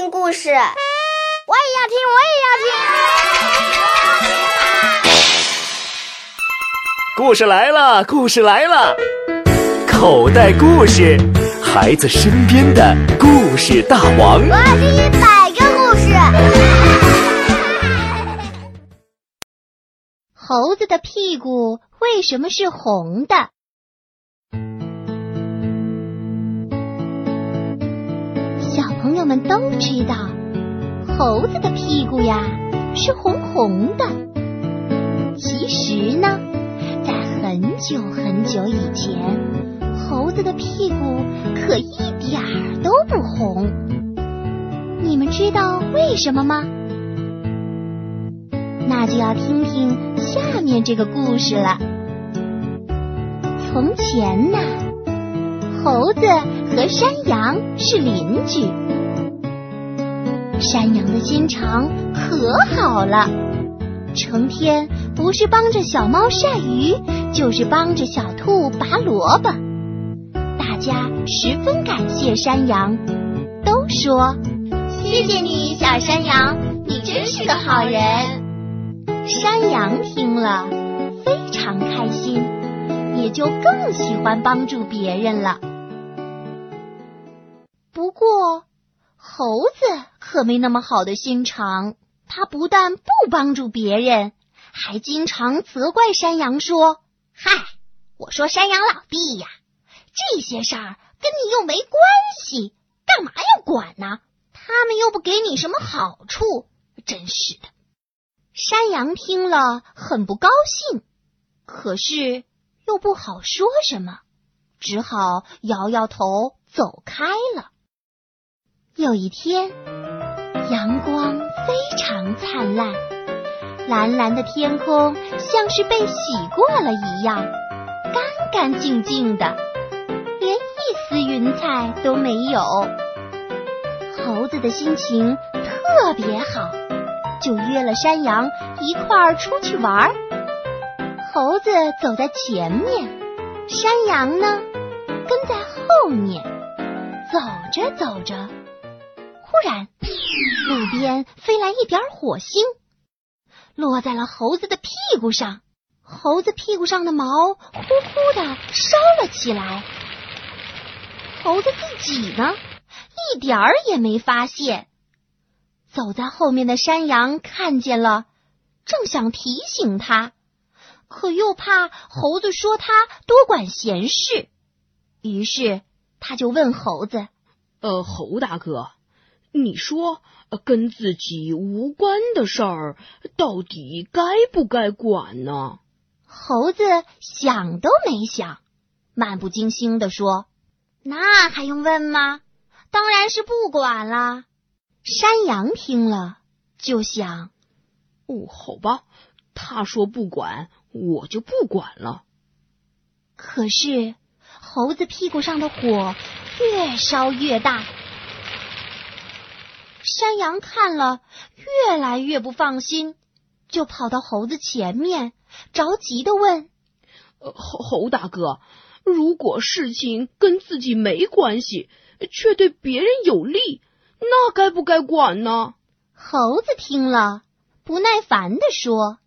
[0.00, 0.62] 听故事，我也
[1.76, 2.72] 要听，我也要听。
[7.18, 8.96] 故事来了，故事来了，
[9.86, 11.18] 口袋故事，
[11.62, 14.40] 孩子身边的故事大王。
[14.40, 16.14] 我要听一百个故事。
[20.32, 23.50] 猴子的屁股为什么是红的？
[29.20, 30.14] 友们都知道，
[31.06, 32.42] 猴子的屁股呀
[32.94, 34.06] 是红红的。
[35.36, 36.40] 其实呢，
[37.04, 39.18] 在很久很久以前，
[40.08, 41.22] 猴子的屁股
[41.54, 43.70] 可一点儿都不红。
[45.02, 46.64] 你们知道为什么吗？
[48.88, 51.76] 那就要听听下面这个故事了。
[53.70, 54.58] 从前呢，
[55.84, 56.22] 猴子
[56.74, 58.64] 和山羊是邻居。
[60.60, 63.28] 山羊的心肠可好了，
[64.14, 66.94] 成天不是帮着小猫晒鱼，
[67.32, 69.50] 就是帮着小兔拔萝卜。
[70.58, 72.98] 大家十分感谢山羊，
[73.64, 74.36] 都说
[75.02, 77.96] 谢谢你，小山羊，你真是个好人。
[79.26, 80.66] 山羊听了
[81.24, 82.44] 非常开心，
[83.16, 85.58] 也就更喜欢帮助别人了。
[87.94, 88.64] 不过，
[89.16, 90.02] 猴子
[90.32, 91.96] 可没那么好的心肠，
[92.28, 94.30] 他不但不帮助别人，
[94.70, 97.00] 还经常责怪山羊说
[97.34, 97.50] ：“嗨，
[98.16, 99.48] 我说山羊老弟呀，
[100.14, 101.90] 这些事儿跟你又没关
[102.44, 102.72] 系，
[103.04, 104.20] 干嘛要管呢？
[104.52, 106.68] 他们又不给你什么好处，
[107.04, 107.68] 真是的。”
[108.54, 111.02] 山羊听了很不高兴，
[111.66, 112.44] 可是
[112.86, 114.20] 又不好说什么，
[114.78, 117.24] 只好摇摇头走开
[117.56, 117.72] 了。
[118.96, 119.70] 有一天，
[120.70, 122.92] 阳光非常灿烂，
[123.88, 126.14] 蓝蓝的天空像是被洗
[126.54, 127.44] 过了一样，
[128.12, 128.22] 干
[128.52, 129.56] 干净净的，
[130.40, 130.58] 连一
[131.08, 132.60] 丝云彩都没有。
[134.16, 136.70] 猴子的心情特别好。
[137.42, 138.50] 就约了山羊
[138.80, 140.14] 一块儿出去玩儿。
[141.32, 141.70] 猴子
[142.02, 143.08] 走在前面，
[143.66, 144.58] 山羊呢
[145.26, 146.44] 跟在后面。
[147.32, 147.38] 走
[147.72, 148.34] 着走着，
[149.40, 149.86] 忽然
[150.68, 152.62] 路边飞来一点火星，
[153.74, 154.90] 落在了猴子的屁
[155.20, 155.60] 股上。
[156.02, 157.24] 猴子屁股上的毛
[157.54, 159.84] 呼呼的烧了起来。
[161.42, 162.54] 猴子自己呢，
[163.34, 164.88] 一点儿也没发现。
[165.92, 168.26] 走在后面的山羊看见了，
[168.84, 170.32] 正想提醒他，
[171.08, 174.48] 可又怕猴子说他多管闲事，
[175.22, 175.82] 于是
[176.18, 177.28] 他就问猴子
[177.80, 178.90] ：“呃，猴大哥，
[179.52, 180.22] 你说
[180.64, 182.96] 跟自己无关的事儿，
[183.36, 184.22] 到底该
[184.52, 185.78] 不该管呢？”
[186.26, 186.84] 猴子
[187.20, 188.58] 想都没想，
[189.14, 190.46] 漫不经心地说
[191.02, 192.40] ：“那还用问吗？
[192.90, 194.44] 当然是不管啦。”
[195.02, 196.38] 山羊听了，
[196.78, 197.50] 就想
[198.26, 199.02] ：“哦，好吧，
[199.54, 202.22] 他说不管，我就不管了。”
[203.34, 204.14] 可是
[204.60, 206.14] 猴子屁股上的火
[206.60, 207.82] 越烧越大，
[210.10, 211.20] 山羊看了
[211.86, 213.14] 越来越不放心，
[213.68, 215.32] 就跑到猴子前面，
[215.72, 216.68] 着急的问
[217.38, 218.58] ：“呃，猴猴大哥，
[219.04, 221.88] 如果事情跟自己没关系，
[222.32, 223.80] 却对别人有利？”
[224.20, 225.74] 那该不该管呢？
[226.12, 227.42] 猴子听了，
[227.84, 229.18] 不耐烦的说：“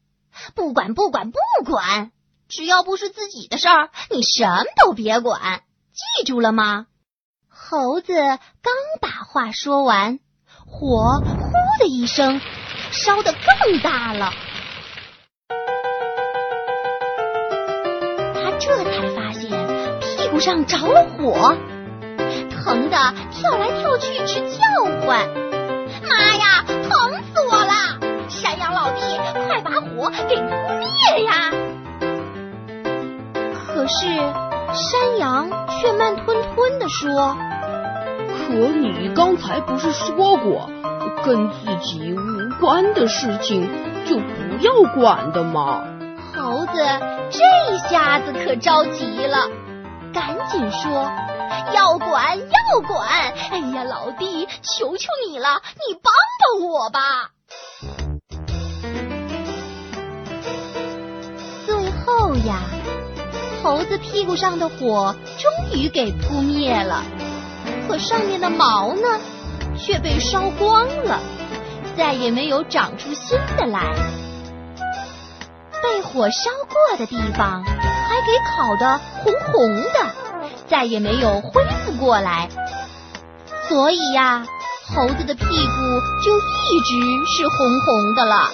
[0.53, 2.11] 不管，不管，不管！
[2.47, 5.63] 只要不是自己的事儿，你什么都别管，
[5.93, 6.87] 记住了吗？”
[7.49, 10.19] 猴子刚把话说完，
[10.73, 12.41] 火呼的一声，
[12.91, 14.33] 烧得更大了。
[18.33, 19.49] 他这才发现
[19.99, 21.55] 屁股上着了火。
[22.49, 22.97] 疼得
[23.31, 24.57] 跳来跳去直叫
[25.05, 25.29] 唤，
[26.09, 26.89] 妈呀，疼
[27.21, 28.29] 死我了！
[28.29, 29.01] 山羊老弟，
[29.45, 30.49] 快把火给扑
[30.79, 31.51] 灭呀！
[33.53, 37.37] 可是山羊却慢吞吞的说
[38.53, 40.69] ：“可你刚才不是说过，
[41.25, 43.67] 跟自己无关的事情
[44.05, 45.83] 就不要管的吗？”
[46.37, 46.71] 猴子
[47.31, 49.49] 这下子可着急了，
[50.13, 51.11] 赶紧说。
[51.73, 53.09] 要管要管！
[53.51, 57.31] 哎呀，老弟，求求你了，你帮帮我吧！
[61.65, 62.61] 最后呀，
[63.63, 67.03] 猴子屁股上的火终于给扑灭了，
[67.87, 69.19] 可上面的毛呢，
[69.77, 71.19] 却被烧光了，
[71.95, 73.81] 再也没有长出新的来。
[75.81, 80.15] 被火烧过的地方还给烤得红红的，
[80.67, 82.49] 再也没有恢复过来。
[83.67, 84.45] 所以呀，
[84.95, 85.45] 猴子的屁股
[86.23, 88.49] 就一直是红红的了。